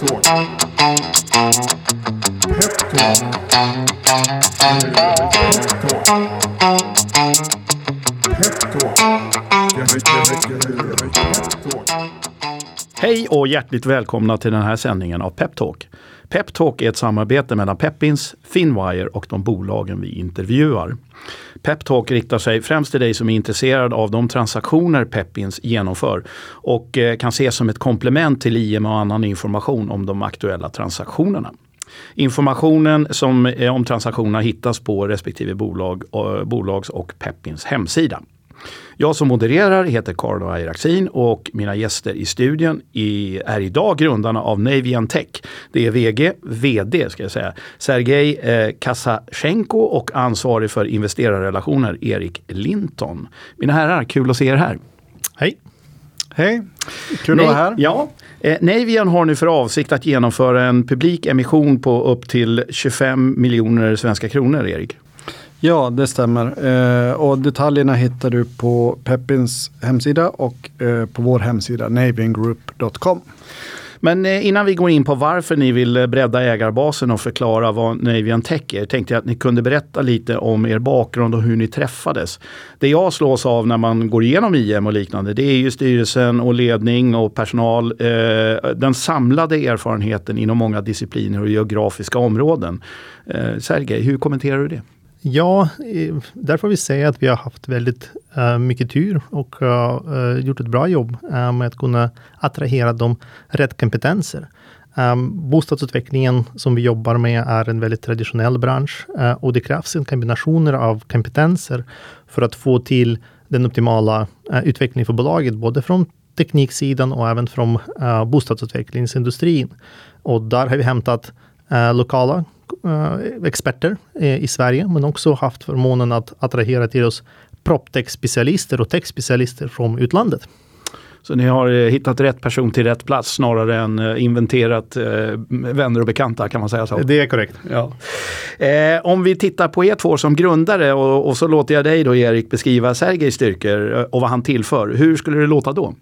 [0.00, 0.24] Peptalk.
[2.48, 3.40] Peptalk.
[12.94, 15.88] Hej och hjärtligt välkomna till den här sändningen av Peptalk.
[16.28, 20.96] Peptalk är ett samarbete mellan Peppins, Finwire och de bolagen vi intervjuar.
[21.62, 26.98] Peptalk riktar sig främst till dig som är intresserad av de transaktioner Pepins genomför och
[26.98, 31.52] eh, kan ses som ett komplement till IM och annan information om de aktuella transaktionerna.
[32.14, 38.20] Informationen som, eh, om transaktionerna hittas på respektive bolag, eh, bolags och Pepins hemsida.
[38.96, 44.60] Jag som modererar heter Carlo Airaxin och mina gäster i studion är idag grundarna av
[44.60, 45.26] Navian Tech.
[45.72, 52.42] Det är VG, VD ska jag säga, Sergej eh, Kasachenko och ansvarig för investerarrelationer Erik
[52.48, 53.28] Linton.
[53.56, 54.78] Mina herrar, kul att se er här.
[55.36, 55.58] Hej!
[56.34, 56.62] Hej,
[57.24, 57.74] kul att vara här.
[57.78, 58.08] Ja,
[58.40, 63.34] eh, Navian har nu för avsikt att genomföra en publik emission på upp till 25
[63.38, 64.96] miljoner svenska kronor, Erik.
[65.62, 66.66] Ja, det stämmer.
[66.66, 73.20] Eh, och detaljerna hittar du på Peppins hemsida och eh, på vår hemsida navingroup.com.
[74.02, 77.72] Men eh, innan vi går in på varför ni vill eh, bredda ägarbasen och förklara
[77.72, 81.42] vad Navian Tech är, tänkte jag att ni kunde berätta lite om er bakgrund och
[81.42, 82.40] hur ni träffades.
[82.78, 86.40] Det jag slås av när man går igenom IM och liknande, det är ju styrelsen
[86.40, 87.92] och ledning och personal.
[87.98, 92.82] Eh, den samlade erfarenheten inom många discipliner och geografiska områden.
[93.26, 94.82] Eh, Sergej, hur kommenterar du det?
[95.22, 95.68] Ja,
[96.32, 100.60] där får vi säga att vi har haft väldigt uh, mycket tur och uh, gjort
[100.60, 103.16] ett bra jobb uh, med att kunna attrahera de
[103.48, 104.48] rätt kompetenser.
[104.94, 109.06] Um, bostadsutvecklingen som vi jobbar med är en väldigt traditionell bransch
[109.40, 111.84] och det krävs en kombination av kompetenser
[112.26, 113.18] för att få till
[113.48, 114.26] den optimala
[114.64, 116.06] utvecklingen för bolaget, både från
[116.38, 117.78] tekniksidan och även från
[118.26, 119.68] bostadsutvecklingsindustrin.
[120.22, 121.32] Och där har vi hämtat
[121.94, 122.44] lokala
[123.44, 127.22] experter eh, i Sverige, men också haft förmånen att attrahera till oss
[127.64, 130.48] proptech-specialister och tech-specialister från utlandet.
[131.22, 134.96] Så ni har eh, hittat rätt person till rätt plats snarare än inventerat
[135.48, 136.98] vänner och bekanta kan man säga så?
[136.98, 137.54] Det är korrekt.
[137.70, 137.92] Ja.
[138.66, 142.04] Eh, om vi tittar på er två som grundare och, och så låter jag dig
[142.04, 144.88] då Erik beskriva Sergejs styrkor och vad han tillför.
[144.88, 145.94] Hur skulle det låta då?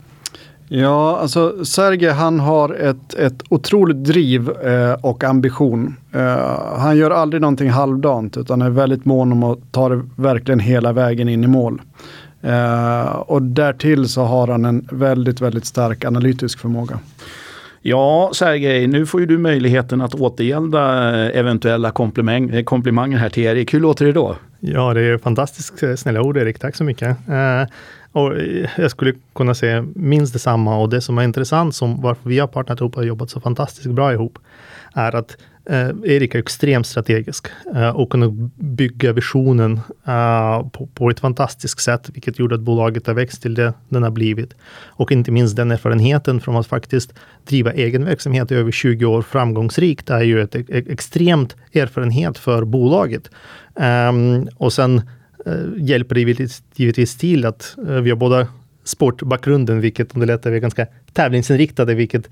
[0.70, 5.96] Ja, alltså Sergej han har ett, ett otroligt driv eh, och ambition.
[6.12, 10.60] Eh, han gör aldrig någonting halvdant utan är väldigt mån om att ta det verkligen
[10.60, 11.82] hela vägen in i mål.
[12.42, 16.98] Eh, och därtill så har han en väldigt, väldigt stark analytisk förmåga.
[17.82, 23.42] Ja, Sergej, nu får ju du möjligheten att återgälda eh, eventuella eh, komplimanger här till
[23.42, 23.74] Erik.
[23.74, 24.36] Hur låter det då?
[24.60, 26.58] Ja, det är fantastiskt eh, snälla ord Erik.
[26.58, 27.16] Tack så mycket.
[28.18, 28.34] Och
[28.76, 32.46] jag skulle kunna säga minst detsamma och det som är intressant som varför vi har
[32.46, 34.38] partnerat ihop och jobbat så fantastiskt bra ihop
[34.94, 35.36] är att
[35.70, 41.80] eh, Erik är extremt strategisk eh, och kunde bygga visionen eh, på, på, ett fantastiskt
[41.80, 44.54] sätt, vilket gjorde att bolaget har växt till det den har blivit.
[44.86, 47.14] Och inte minst den erfarenheten från att faktiskt
[47.44, 52.64] driva egen verksamhet i över 20 år framgångsrikt är ju ett, ett, extremt erfarenhet för
[52.64, 53.30] bolaget.
[53.76, 55.02] Ehm, och sen
[55.48, 56.20] Eh, hjälper det
[56.75, 58.47] givetvis till att eh, vi har båda
[58.84, 60.50] sportbakgrunden, vilket underlättar.
[60.50, 62.31] Vi är ganska tävlingsinriktade, vilket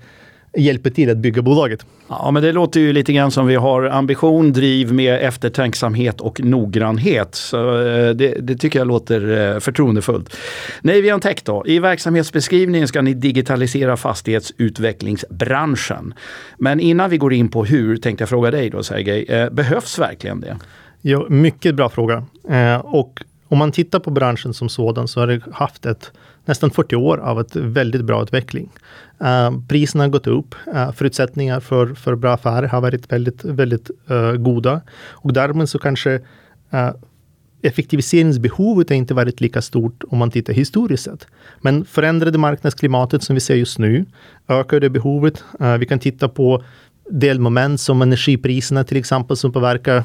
[0.57, 1.85] hjälper till att bygga bolaget.
[2.09, 6.43] Ja, men det låter ju lite grann som vi har ambition, driv med eftertänksamhet och
[6.43, 7.35] noggrannhet.
[7.35, 10.37] Så eh, det, det tycker jag låter eh, förtroendefullt.
[10.81, 11.63] Navian Tech då?
[11.67, 16.13] I verksamhetsbeskrivningen ska ni digitalisera fastighetsutvecklingsbranschen.
[16.57, 20.41] Men innan vi går in på hur, tänkte jag fråga dig då Sergej, behövs verkligen
[20.41, 20.57] det?
[21.09, 22.23] Ja, mycket bra fråga.
[22.49, 26.11] Eh, och om man tittar på branschen som sådan så har det haft ett
[26.45, 28.69] nästan 40 år av ett väldigt bra utveckling.
[29.19, 30.55] Eh, priserna har gått upp.
[30.73, 34.81] Eh, förutsättningar för, för bra affärer har varit väldigt, väldigt uh, goda.
[35.09, 36.19] Och därmed så kanske
[36.71, 36.91] eh,
[37.61, 41.27] effektiviseringsbehovet har inte varit lika stort om man tittar historiskt sett.
[41.61, 44.05] Men förändrade marknadsklimatet som vi ser just nu
[44.47, 45.43] ökar det behovet.
[45.59, 46.63] Eh, vi kan titta på
[47.09, 50.03] delmoment som energipriserna till exempel som påverkar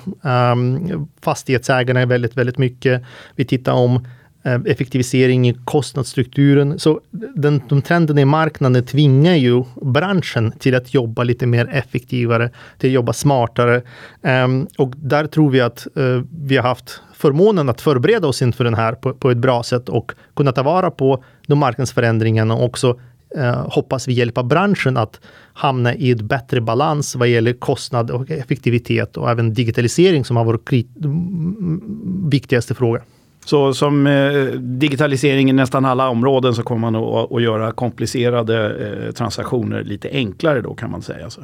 [0.52, 3.02] um, fastighetsägarna väldigt, väldigt mycket.
[3.36, 3.96] Vi tittar om
[4.46, 6.78] uh, effektivisering i kostnadsstrukturen.
[6.78, 7.00] Så
[7.34, 12.90] den, de trenderna i marknaden tvingar ju branschen till att jobba lite mer effektivare, till
[12.90, 13.82] att jobba smartare.
[14.22, 18.64] Um, och där tror vi att uh, vi har haft förmånen att förbereda oss inför
[18.64, 22.64] den här på, på ett bra sätt och kunna ta vara på de marknadsförändringarna och
[22.64, 22.98] också
[23.36, 25.20] eh, hoppas vi hjälpa branschen att
[25.52, 30.44] hamna i ett bättre balans vad gäller kostnad och effektivitet och även digitalisering som har
[30.44, 30.70] varit
[32.30, 33.02] viktigaste fråga.
[33.44, 38.86] Så som eh, digitalisering i nästan alla områden så kommer man att, att göra komplicerade
[38.86, 41.30] eh, transaktioner lite enklare då kan man säga.
[41.30, 41.40] Så.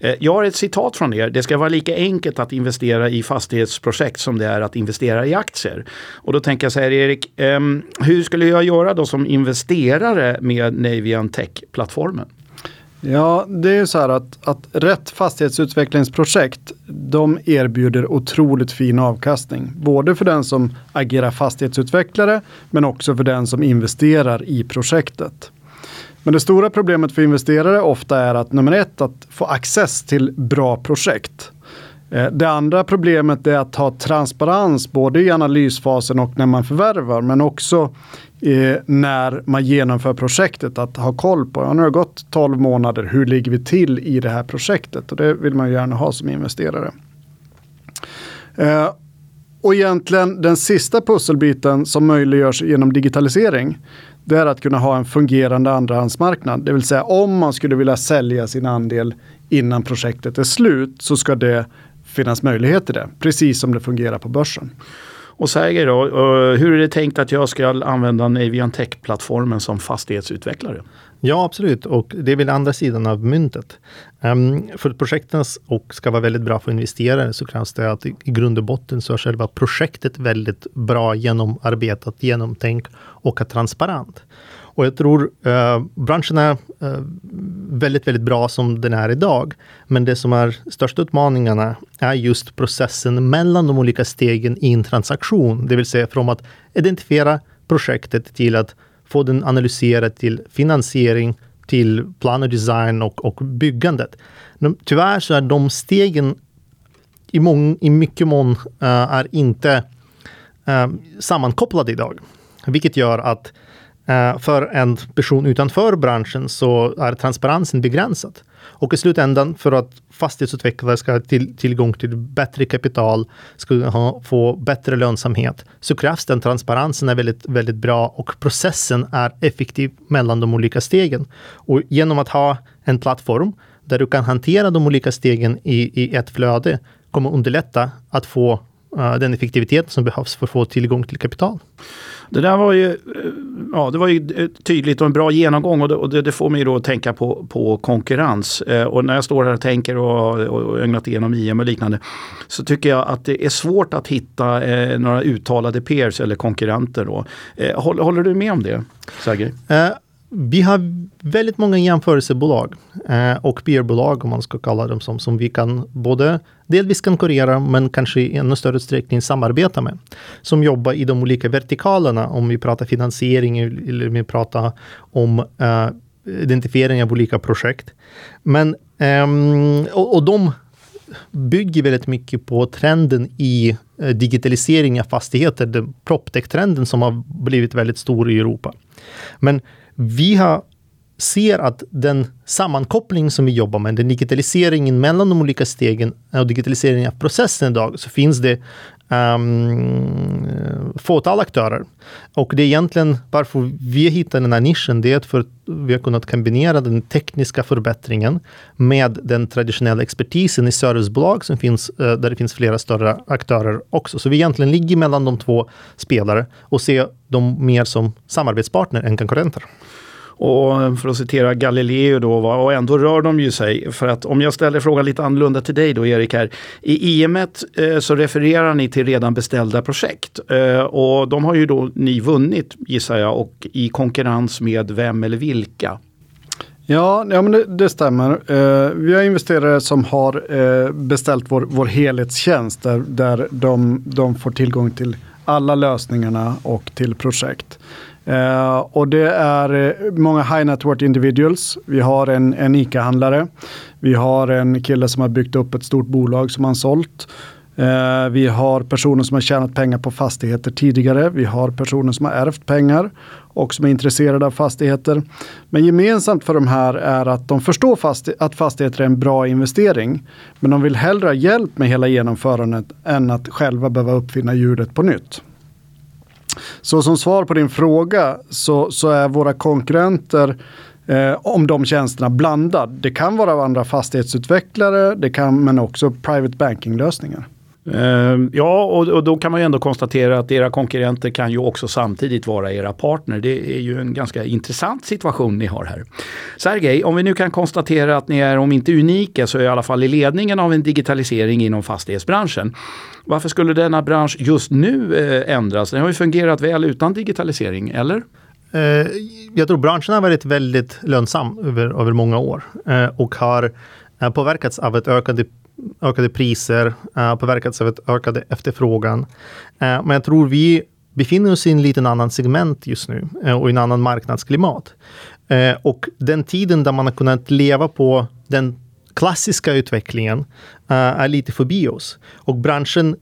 [0.00, 1.30] Eh, jag har ett citat från er.
[1.30, 5.34] Det ska vara lika enkelt att investera i fastighetsprojekt som det är att investera i
[5.34, 5.84] aktier.
[6.14, 10.38] Och då tänker jag så här Erik, ehm, hur skulle jag göra då som investerare
[10.40, 12.28] med Navian Tech-plattformen?
[13.08, 19.72] Ja, det är ju så här att, att rätt fastighetsutvecklingsprojekt de erbjuder otroligt fin avkastning.
[19.76, 25.50] Både för den som agerar fastighetsutvecklare men också för den som investerar i projektet.
[26.22, 30.32] Men det stora problemet för investerare ofta är att nummer ett, att få access till
[30.36, 31.52] bra projekt.
[32.10, 37.22] Eh, det andra problemet är att ha transparens både i analysfasen och när man förvärvar
[37.22, 37.94] men också
[38.40, 41.60] eh, när man genomför projektet att ha koll på.
[41.60, 45.10] Ja, nu har det gått 12 månader, hur ligger vi till i det här projektet?
[45.12, 46.92] Och det vill man gärna ha som investerare.
[48.56, 48.88] Eh,
[49.60, 53.78] och egentligen den sista pusselbiten som möjliggörs genom digitalisering
[54.24, 56.64] det är att kunna ha en fungerande andrahandsmarknad.
[56.64, 59.14] Det vill säga om man skulle vilja sälja sin andel
[59.48, 61.66] innan projektet är slut så ska det
[62.16, 63.08] finnas möjlighet till det.
[63.20, 64.70] Precis som det fungerar på börsen.
[65.38, 66.04] Och Sergej då,
[66.56, 70.82] hur är det tänkt att jag ska använda Navian Tech-plattformen som fastighetsutvecklare?
[71.20, 71.86] Ja, absolut.
[71.86, 73.78] Och det är väl andra sidan av myntet.
[74.20, 78.06] Um, för att projekten och ska vara väldigt bra för investerare så krävs det att
[78.06, 84.24] i grund och botten så är själva projektet väldigt bra genomarbetat, genomtänkt och är transparent.
[84.76, 86.50] Och jag tror eh, branschen är
[86.80, 87.00] eh,
[87.70, 89.54] väldigt, väldigt bra som den är idag.
[89.86, 94.84] Men det som är största utmaningarna är just processen mellan de olika stegen i en
[94.84, 95.66] transaktion.
[95.66, 96.42] Det vill säga från att
[96.74, 98.74] identifiera projektet till att
[99.08, 101.34] få den analyserad till finansiering,
[101.66, 104.16] till plan och design och, och byggandet.
[104.58, 106.34] De, tyvärr så är de stegen
[107.30, 108.56] i, mång, i mycket mån uh,
[108.88, 109.84] är inte
[110.68, 112.18] uh, sammankopplade idag.
[112.66, 113.60] Vilket gör att uh,
[114.06, 118.38] Eh, för en person utanför branschen så är transparensen begränsad.
[118.78, 124.20] Och i slutändan, för att fastighetsutvecklare ska ha till, tillgång till bättre kapital, ska ha,
[124.20, 129.90] få bättre lönsamhet, så krävs den transparensen är väldigt, väldigt bra och processen är effektiv
[130.08, 131.26] mellan de olika stegen.
[131.54, 133.52] Och genom att ha en plattform
[133.84, 136.78] där du kan hantera de olika stegen i, i ett flöde
[137.10, 138.60] kommer underlätta att få
[138.96, 141.58] uh, den effektivitet som behövs för att få tillgång till kapital.
[142.30, 142.96] Det där var ju, eh,
[143.72, 146.32] ja, det var ju eh, tydligt och en bra genomgång och det, och det, det
[146.32, 148.62] får mig då att tänka på, på konkurrens.
[148.62, 151.98] Eh, och när jag står här och tänker och, och ögnat igenom IM och liknande
[152.46, 157.04] så tycker jag att det är svårt att hitta eh, några uttalade peers eller konkurrenter.
[157.04, 157.24] Då.
[157.56, 158.84] Eh, håller, håller, du med om det,
[159.24, 159.54] Sergej?
[159.68, 159.88] Eh,
[160.28, 162.74] vi har väldigt många jämförelsebolag
[163.08, 167.60] eh, och peerbolag om man ska kalla dem som, som vi kan både delvis konkurrera
[167.60, 169.98] men kanske i ännu större utsträckning samarbeta med.
[170.42, 175.88] Som jobbar i de olika vertikalerna om vi pratar finansiering eller vi pratar om eh,
[176.42, 177.90] identifiering av olika projekt.
[178.42, 179.26] Men eh,
[179.92, 180.52] och, och de
[181.30, 187.98] bygger väldigt mycket på trenden i eh, digitalisering av fastigheter, proptech-trenden som har blivit väldigt
[187.98, 188.72] stor i Europa.
[189.38, 189.60] Men
[189.96, 190.62] vi har,
[191.18, 196.46] ser att den sammankoppling som vi jobbar med, den digitaliseringen mellan de olika stegen och
[196.46, 198.62] digitaliseringen av processen idag, så finns det
[199.08, 201.84] um, fåtal aktörer.
[202.34, 205.92] Och det är egentligen varför vi hittar den här nischen, det är för att vi
[205.92, 208.40] har kunnat kombinera den tekniska förbättringen
[208.76, 213.80] med den traditionella expertisen i servicebolag som finns, uh, där det finns flera större aktörer
[213.90, 214.18] också.
[214.18, 219.16] Så vi egentligen ligger mellan de två spelare och ser dem mer som samarbetspartner än
[219.16, 219.64] konkurrenter.
[220.38, 223.92] Och för att citera Galileo då, och ändå rör de ju sig.
[223.92, 226.50] För att om jag ställer frågan lite annorlunda till dig då Erik här.
[226.82, 230.40] I IMET eh, så refererar ni till redan beställda projekt.
[230.50, 235.24] Eh, och de har ju då ni vunnit gissar jag och i konkurrens med vem
[235.24, 235.98] eller vilka?
[236.86, 238.30] Ja, ja men det, det stämmer.
[238.30, 244.34] Eh, vi har investerare som har eh, beställt vår, vår helhetstjänst där, där de, de
[244.34, 247.78] får tillgång till alla lösningarna och till projekt.
[248.28, 251.78] Uh, och det är eh, många high net worth individuals.
[251.86, 253.46] Vi har en, en ICA-handlare.
[254.00, 257.28] Vi har en kille som har byggt upp ett stort bolag som han sålt.
[257.78, 261.30] Uh, vi har personer som har tjänat pengar på fastigheter tidigare.
[261.30, 265.22] Vi har personer som har ärvt pengar och som är intresserade av fastigheter.
[265.70, 269.48] Men gemensamt för de här är att de förstår fasti att fastigheter är en bra
[269.48, 270.26] investering.
[270.60, 274.94] Men de vill hellre ha hjälp med hela genomförandet än att själva behöva uppfinna hjulet
[274.94, 275.42] på nytt.
[276.80, 280.56] Så som svar på din fråga så, så är våra konkurrenter
[281.06, 282.90] eh, om de tjänsterna blandad.
[282.90, 287.46] Det kan vara andra fastighetsutvecklare, det kan, men också private banking-lösningar.
[287.94, 291.58] Ehm, ja, och, och, då kan man ju ändå konstatera att era konkurrenter kan ju
[291.58, 293.40] också samtidigt vara era partner.
[293.40, 296.04] Det är ju en ganska intressant situation ni har här.
[296.56, 299.82] Sergej, om vi nu kan konstatera att ni är, om inte unika, så i alla
[299.82, 302.74] fall i ledningen av en digitalisering inom fastighetsbranschen.
[303.24, 305.90] Varför skulle denna bransch just nu eh, ändras?
[305.90, 308.22] Den har ju fungerat väl utan digitalisering, eller?
[308.72, 309.06] Eh,
[309.54, 313.72] jag tror branschen har varit väldigt lönsam över, över många år eh, och har
[314.34, 315.44] påverkats av ett ökande
[316.02, 319.26] ökade priser, eh, påverkats av ett ökade efterfrågan.
[319.78, 320.82] Eh, men jag tror vi
[321.14, 324.94] befinner oss i en liten annan segment just nu eh, och i en annan marknadsklimat.
[325.82, 328.76] Och den tiden där man har kunnat leva på den
[329.14, 330.44] klassiska utvecklingen
[330.88, 332.18] är lite förbi oss.
[332.34, 333.16] Och branschen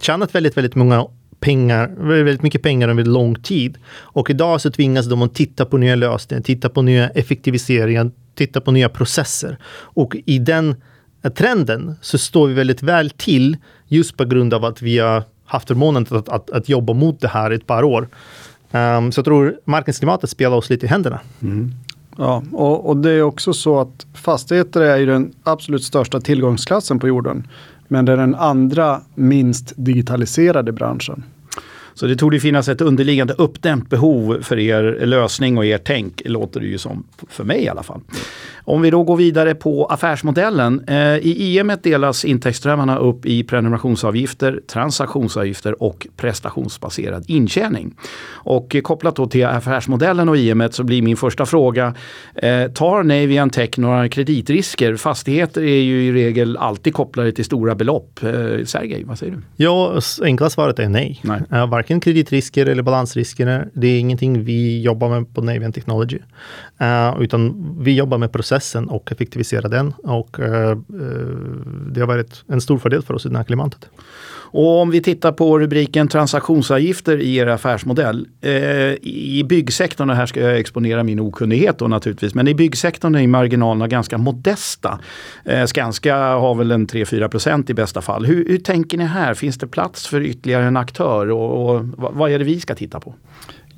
[0.00, 1.06] tjänat väldigt, väldigt många
[1.40, 3.78] pengar, väldigt mycket pengar under lång tid.
[3.96, 8.60] Och idag så tvingas de att titta på nya lösningar, titta på nya effektiviseringar, titta
[8.60, 9.58] på nya processer.
[9.76, 10.76] Och i den
[11.34, 13.56] trenden så står vi väldigt väl till
[13.88, 17.28] just på grund av att vi har haft förmånen att, att, att jobba mot det
[17.28, 18.08] här i ett par år.
[18.70, 21.20] Um, så jag tror marknadsklimatet spelar oss lite i händerna.
[21.42, 21.72] Mm.
[22.16, 26.98] Ja, och, och, det är också så att fastigheter är ju den absolut största tillgångsklassen
[26.98, 27.48] på jorden.
[27.88, 31.24] Men det är den andra minst digitaliserade branschen.
[31.98, 36.22] Så det tog det finnas ett underliggande uppdämt behov för er lösning och er tänk,
[36.24, 38.00] låter det ju som, för mig i alla fall.
[38.68, 40.84] Om vi då går vidare på affärsmodellen.
[40.88, 47.94] Eh, I EM delas intäktsströmmarna upp i prenumerationsavgifter, transaktionsavgifter och prestationsbaserad intjäning.
[48.30, 51.94] Och kopplat då till affärsmodellen och IM så blir min första fråga,
[52.34, 54.96] eh, tar Navian Tech några kreditrisker?
[54.96, 58.22] Fastigheter är ju i regel alltid kopplade till stora belopp.
[58.22, 58.30] Eh,
[58.64, 59.42] Sergej, vad säger du?
[59.56, 61.20] Ja, enkla svaret är nej.
[61.22, 61.40] nej.
[61.88, 63.68] Varken kreditrisker eller balansrisker.
[63.72, 66.18] Det är ingenting vi jobbar med på Navian Technology.
[66.78, 69.92] Eh, utan vi jobbar med processen och effektiviserar den.
[70.02, 70.76] Och uh,
[71.92, 73.90] det har varit en stor fördel för oss i det här klimatet.
[74.50, 78.26] Och om vi tittar på rubriken transaktionsavgifter i er affärsmodell.
[78.40, 78.52] Eh,
[79.02, 83.26] I byggsektorn, och här ska jag exponera min okunnighet då naturligtvis, men i byggsektorn är
[83.26, 85.00] marginalerna ganska modesta.
[85.44, 88.26] Eh, Skanska har väl en 3-4 procent i bästa fall.
[88.26, 89.34] Hur, hur, tänker ni här?
[89.34, 93.00] Finns det plats för ytterligare en aktör och, och vad är det vi ska titta
[93.00, 93.14] på?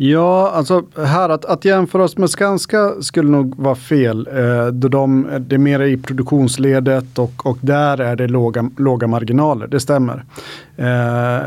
[0.03, 4.29] Ja, alltså här att, att jämföra oss med Skanska skulle nog vara fel.
[4.33, 9.07] Eh, då de, det är mer i produktionsledet och, och där är det låga, låga
[9.07, 10.25] marginaler, det stämmer.
[10.77, 11.47] Eh,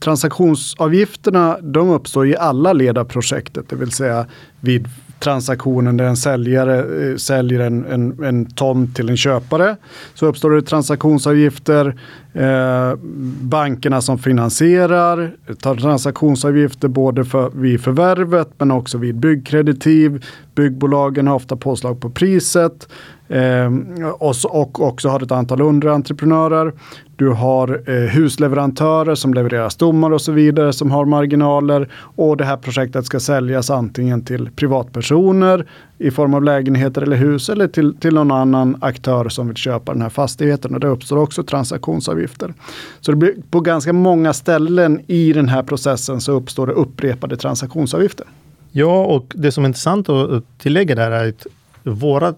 [0.00, 4.26] transaktionsavgifterna de uppstår i alla led av projektet, det vill säga
[4.60, 4.88] vid
[5.18, 9.76] transaktionen där en säljare eh, säljer en, en, en tomt till en köpare.
[10.14, 12.00] Så uppstår det transaktionsavgifter.
[12.32, 12.94] Eh,
[13.40, 20.24] bankerna som finansierar tar transaktionsavgifter både för, vid förvärvet men också vid byggkreditiv.
[20.54, 22.88] Byggbolagen har ofta påslag på priset.
[23.34, 23.70] Eh,
[24.18, 26.72] och, och också har ett antal underentreprenörer.
[27.16, 31.88] Du har eh, husleverantörer som levererar stommar och så vidare som har marginaler.
[31.94, 35.66] Och det här projektet ska säljas antingen till privatpersoner
[35.98, 39.92] i form av lägenheter eller hus eller till, till någon annan aktör som vill köpa
[39.92, 40.74] den här fastigheten.
[40.74, 42.54] Och det uppstår också transaktionsavgifter.
[43.00, 47.36] Så det blir, på ganska många ställen i den här processen så uppstår det upprepade
[47.36, 48.26] transaktionsavgifter.
[48.72, 51.46] Ja, och det som är intressant att tillägga där är att
[51.82, 52.34] våra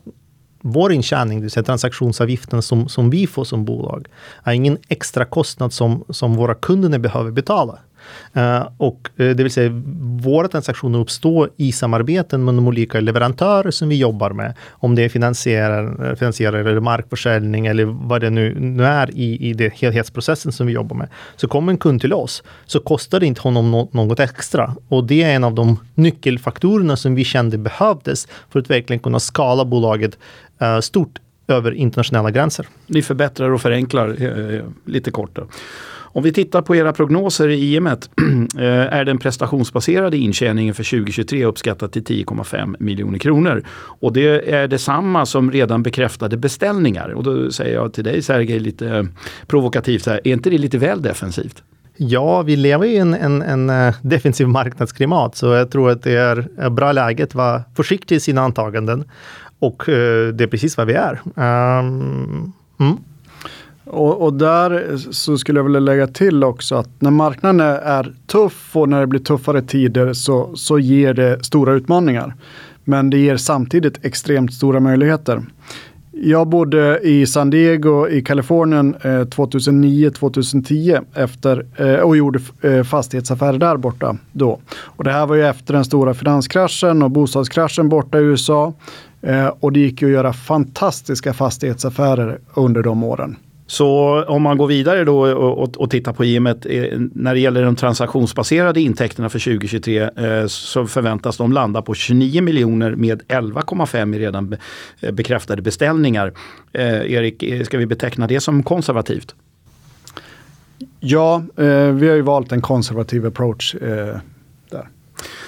[0.61, 4.09] vår intjäning, det vill säga transaktionsavgiften som, som vi får som bolag,
[4.45, 7.79] är ingen extra kostnad som, som våra kunder behöver betala.
[8.33, 9.71] Eh, och eh, det vill säga,
[10.23, 14.55] våra transaktioner uppstår i samarbeten med de olika leverantörer som vi jobbar med.
[14.71, 19.53] Om det är finansiärer, finansierare eller markförsäljning eller vad det nu, nu är i, i
[19.53, 21.09] det helhetsprocessen som vi jobbar med.
[21.37, 24.75] Så kommer en kund till oss så kostar det inte honom no något extra.
[24.89, 29.21] Och det är en av de nyckelfaktorerna som vi kände behövdes för att verkligen kunna
[29.21, 30.19] skala bolaget
[30.63, 32.67] uh, stort över internationella gränser.
[32.87, 34.17] Ni förbättrar och förenklar
[34.85, 35.31] lite kort.
[35.37, 35.47] Då.
[36.17, 38.11] Om vi tittar på era prognoser i IMet,
[38.59, 43.63] eh, är den prestationsbaserade intjäningen för 2023 uppskattad till 10,5 miljoner kronor.
[43.77, 47.09] Och det är detsamma som redan bekräftade beställningar.
[47.09, 49.09] Och då säger jag till dig Sergej lite
[49.47, 51.63] provokativt här, är inte det lite väl defensivt?
[51.97, 56.17] Ja, vi lever i en, en, en eh, defensiv marknadsklimat, så jag tror att det
[56.17, 59.05] är bra läge att vara försiktig i sina antaganden.
[59.59, 61.21] Och eh, det är precis vad vi är.
[61.79, 62.97] Um, mm.
[63.87, 68.77] Och, och, där så skulle jag vilja lägga till också att när marknaden är tuff
[68.77, 72.35] och när det blir tuffare tider så, så ger det stora utmaningar.
[72.85, 75.43] Men det ger samtidigt extremt stora möjligheter.
[76.13, 83.59] Jag bodde i San Diego i Kalifornien eh, 2009-2010 efter, eh, och gjorde eh, fastighetsaffärer
[83.59, 84.61] där borta då.
[84.77, 88.73] Och det här var ju efter den stora finanskraschen och bostadskraschen borta i USA.
[89.23, 93.37] Eh, och det gick ju att göra fantastiska fastighetsaffärer under de åren.
[93.67, 97.63] Så om man går vidare då och, och, tittar på IMET, eh, när det gäller
[97.63, 104.17] de transaktionsbaserade intäkterna för 2023 eh, så förväntas de landa på 29 miljoner med 11,5
[104.17, 104.57] i redan
[105.01, 106.33] eh, bekräftade beställningar.
[106.73, 109.35] Erik, ska vi beteckna det som konservativt?
[111.01, 111.43] Ja,
[111.93, 113.77] vi har ju valt en konservativ approach.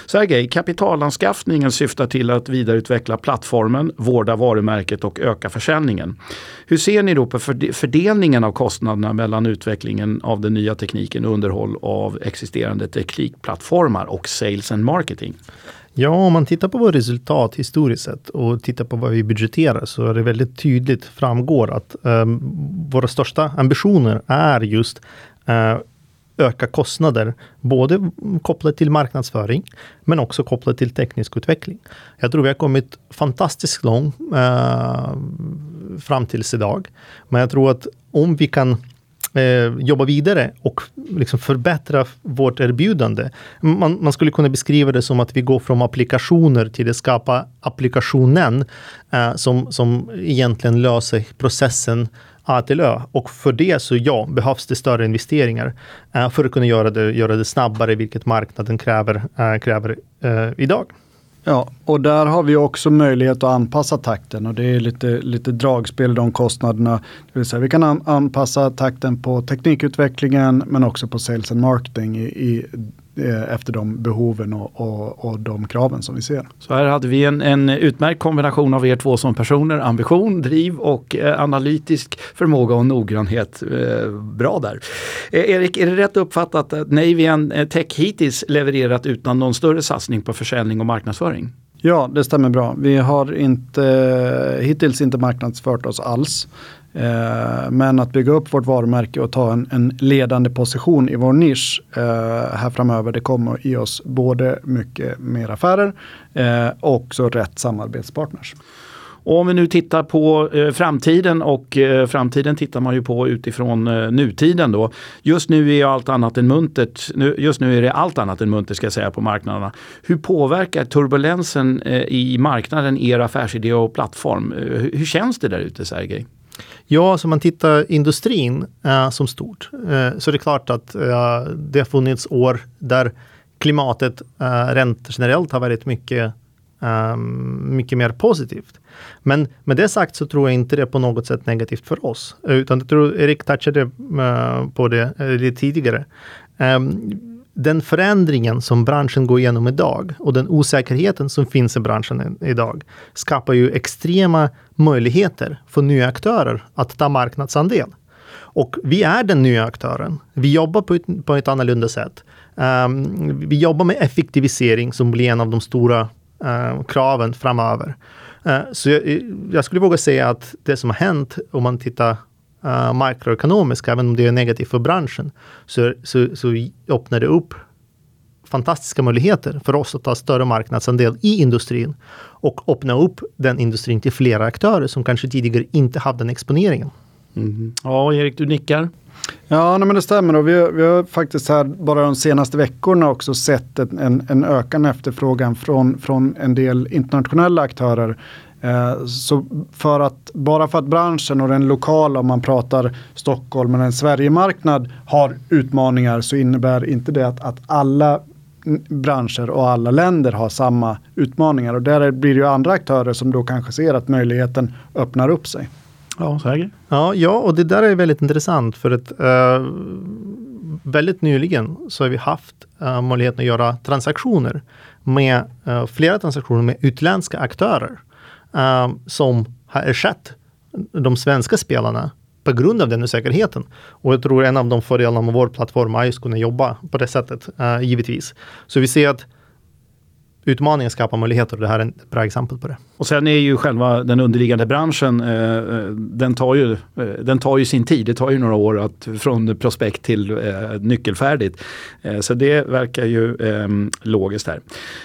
[0.05, 6.19] Sergej, kapitalanskaffningen syftar till att vidareutveckla plattformen, vårda varumärket och öka försäljningen.
[6.67, 11.33] Hur ser ni då på fördelningen av kostnaderna mellan utvecklingen av den nya tekniken och
[11.33, 15.33] underhåll av existerande teknikplattformar och sales and marketing?
[15.93, 19.85] Ja, om man tittar på vårt resultat historiskt sett och tittar på vad vi budgeterar
[19.85, 22.39] så är det väldigt tydligt framgår att um,
[22.91, 25.01] våra största ambitioner är just
[25.49, 25.81] uh,
[26.39, 29.63] öka kostnader, både kopplat till marknadsföring,
[30.01, 31.77] men också kopplat till teknisk utveckling.
[32.17, 35.13] Jag tror vi har kommit fantastiskt långt eh,
[35.99, 36.87] fram tills idag.
[37.29, 38.77] Men jag tror att om vi kan
[39.33, 43.29] eh, jobba vidare och liksom förbättra vårt erbjudande.
[43.61, 47.45] Man, man, skulle kunna beskriva det som att vi går från applikationer till att skapa
[47.59, 48.65] applikationen
[49.11, 52.07] eh, som, som egentligen löser processen
[52.49, 53.01] A till Ö.
[53.11, 55.73] Och för det så ja, behövs det större investeringar
[56.13, 60.49] eh, för att kunna göra det, göra det snabbare, vilket marknaden kräver, eh, kräver eh,
[60.57, 60.85] idag.
[61.43, 65.51] Ja, och där har vi också möjlighet att anpassa takten och det är lite, lite
[65.51, 67.01] dragspel de kostnaderna.
[67.33, 72.17] Det vill säga, vi kan anpassa takten på teknikutvecklingen men också på sales and marketing
[72.17, 72.65] i, i
[73.49, 76.47] efter de behoven och, och, och, de kraven som vi ser.
[76.59, 80.79] Så här hade vi en, en utmärkt kombination av er två som personer, ambition, driv
[80.79, 83.63] och eh, analytisk förmåga och noggrannhet.
[83.71, 84.79] Eh, bra där.
[85.31, 89.81] Eh, Erik, är det rätt uppfattat att Navian eh, Tech hittills levererat utan någon större
[89.81, 91.53] satsning på försäljning och marknadsföring?
[91.81, 92.75] Ja, det stämmer bra.
[92.77, 96.47] Vi har inte, hittills inte marknadsfört oss alls.
[96.93, 101.33] Eh, men att bygga upp vårt varumärke och ta en, en ledande position i vår
[101.33, 102.01] nisch eh,
[102.57, 105.93] här framöver, det kommer att ge oss både mycket mer affärer
[106.33, 108.55] eh, och också rätt samarbetspartners.
[109.23, 113.27] Och om vi nu tittar på eh, framtiden och eh, framtiden tittar man ju på
[113.27, 114.91] utifrån eh, nutiden då.
[115.21, 117.11] Just nu är allt annat än muntert.
[117.15, 119.71] Nu, just nu är det allt annat än muntert ska jag säga på marknaderna.
[120.03, 124.53] Hur påverkar turbulensen eh, i marknaden er affärsidé och plattform?
[124.53, 126.25] Eh, hur, hur känns det där ute Sergej?
[126.85, 131.43] Ja, så man tittar industrin eh, som stort eh, så är det klart att eh,
[131.55, 133.11] det har funnits år där
[133.57, 136.33] klimatet eh, rent generellt har varit mycket,
[136.81, 138.79] ehm, mycket mer positivt.
[139.23, 142.05] Men med det sagt så tror jag inte det är på något sätt negativt för
[142.05, 142.35] oss.
[142.43, 146.05] Utan jag tror Erik touchade eh, på det eh, lite tidigare.
[146.57, 152.37] Um, den förändringen som branschen går igenom idag och den osäkerheten som finns i branschen
[152.41, 157.89] idag skapar ju extrema möjligheter för nya aktörer att ta marknadsandel.
[158.31, 160.19] Och vi är den nya aktören.
[160.33, 162.23] Vi jobbar på ett, på ett annorlunda sätt.
[162.55, 166.09] Um, vi jobbar med effektivisering som blir en av de stora
[166.45, 167.95] uh, kraven framöver.
[168.45, 172.17] Uh, så jag, jag, skulle våga säga att det som har hänt om man tittar
[172.65, 175.31] uh, makroekonomiskt, även om det är negativt för branschen,
[175.65, 177.53] så, så, så öppnar det upp
[178.49, 181.95] fantastiska möjligheter för oss att ta större marknadsandel i industrin
[182.41, 186.89] och öppna upp den industrin till flera aktörer som kanske tidigare inte hade den exponeringen.
[187.35, 187.73] Mm.
[187.83, 188.89] Ja, Erik, du nickar.
[189.47, 190.35] Ja, nej, men det stämmer.
[190.35, 194.43] Och vi, har, vi har faktiskt här bara de senaste veckorna också sett en, en
[194.43, 198.17] ökande efterfrågan från, från en del internationella aktörer
[198.48, 198.48] Eh,
[199.07, 203.85] så för att, bara för att branschen och den lokala, om man pratar Stockholm eller
[203.85, 208.19] en Sverigemarknad har utmaningar så innebär inte det att, att alla
[208.89, 211.73] branscher och alla länder har samma utmaningar.
[211.73, 215.47] Och där blir det ju andra aktörer som då kanske ser att möjligheten öppnar upp
[215.47, 215.69] sig.
[216.19, 216.71] Ja, säkert.
[216.89, 219.67] Ja, ja, och det där är väldigt intressant för att uh,
[220.83, 224.61] väldigt nyligen så har vi haft uh, möjligheten att göra transaktioner
[225.03, 227.99] med uh, flera transaktioner med utländska aktörer
[228.51, 230.33] um, som har ersatt
[230.91, 232.11] de svenska spelarna
[232.43, 233.63] på grund av den osäkerheten.
[233.73, 236.97] Och jag tror en av de fördelarna med vår plattform är just kunna jobba på
[236.97, 238.35] det sättet, uh, givetvis.
[238.67, 239.25] Så vi ser att
[240.45, 242.77] utmaningen skapar möjligheter och det här är ett bra exempel på det.
[242.97, 247.39] Och sen är ju själva den underliggande branschen, eh, eh, den, tar ju, eh, den
[247.39, 248.05] tar ju sin tid.
[248.05, 250.37] Det tar ju några år att, från prospekt till eh,
[250.79, 251.63] nyckelfärdigt.
[252.01, 254.59] Eh, så det verkar ju ehm, logiskt här.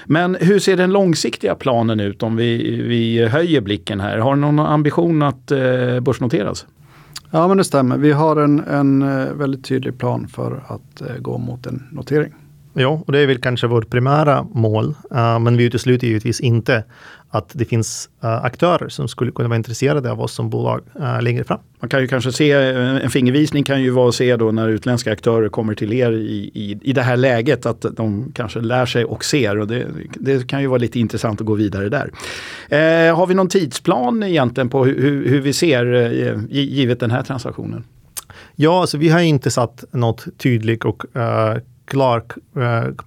[0.07, 4.18] Men hur ser den långsiktiga planen ut om vi, vi höjer blicken här?
[4.18, 6.66] Har ni någon ambition att eh, börsnoteras?
[7.31, 7.99] Ja men det stämmer.
[7.99, 9.01] Vi har en, en
[9.38, 12.33] väldigt tydlig plan för att gå mot en notering.
[12.77, 14.95] Ja, och det är väl kanske vårt primära mål.
[15.13, 16.85] Uh, men vi utesluter givetvis inte
[17.31, 21.23] att det finns uh, aktörer som skulle kunna vara intresserade av oss som bolag uh,
[21.23, 21.61] längre fram.
[21.81, 25.13] Man kan ju kanske se, en fingervisning kan ju vara att se då när utländska
[25.13, 29.05] aktörer kommer till er i, i, i det här läget att de kanske lär sig
[29.05, 32.11] och ser och det, det kan ju vara lite intressant att gå vidare där.
[32.69, 37.23] Eh, har vi någon tidsplan egentligen på hur, hur vi ser eh, givet den här
[37.23, 37.85] transaktionen?
[38.57, 42.23] Ja, alltså vi har inte satt något tydligt och uh, klar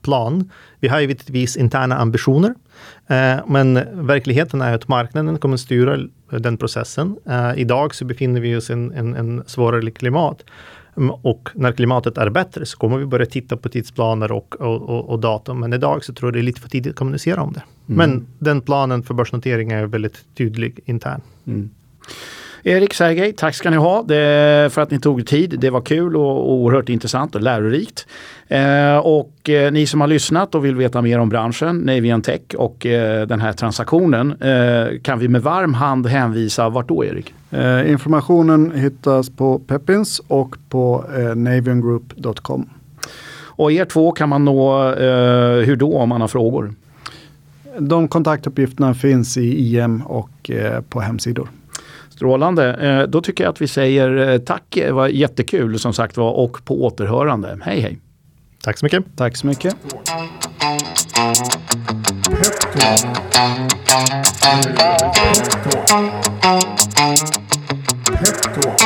[0.01, 0.51] plan.
[0.79, 3.73] Vi har givetvis interna ambitioner, uh, men
[4.07, 7.17] verkligheten är att marknaden kommer styra den processen.
[7.55, 10.43] idag så befinner vi oss i en, en, en svårare klimat.
[10.97, 14.81] Mm, och när klimatet är bättre så kommer vi börja titta på tidsplaner och, och,
[14.81, 15.59] och, och datum.
[15.59, 17.63] Men idag så tror jag det är lite för tidigt att kommunicera om det.
[17.93, 17.97] Mm.
[17.97, 21.21] Men den planen för börsnotering är väldigt tydlig intern.
[21.47, 21.69] Mm.
[22.67, 25.55] Erik Sergej, tack ska ni ha det, för att ni tog tid.
[25.59, 28.07] Det var kul och oerhört intressant och lärorikt.
[28.47, 32.41] Eh, och eh, ni som har lyssnat och vill veta mer om branschen, Navian Tech
[32.57, 37.33] och eh, den här transaktionen eh, kan vi med varm hand hänvisa vart då Erik?
[37.51, 42.69] Eh, informationen hittas på Peppins och på eh, naviangroup.com.
[43.39, 44.89] Och er två kan man nå
[45.63, 46.73] hur då om man har frågor?
[47.79, 50.51] De kontaktuppgifterna finns i IM och
[50.89, 51.49] på hemsidor.
[52.17, 52.73] Strålande.
[52.73, 54.63] Eh, då tycker jag att vi säger eh, tack.
[54.69, 57.59] Det var jättekul som sagt var och på återhörande.
[57.63, 57.99] Hej hej.
[58.63, 59.03] Tack så mycket.
[59.15, 59.75] Tack så mycket.
[59.81, 60.01] Pep
[68.53, 68.83] Talk.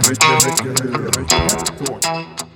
[0.00, 0.18] Pep
[2.02, 2.49] Talk.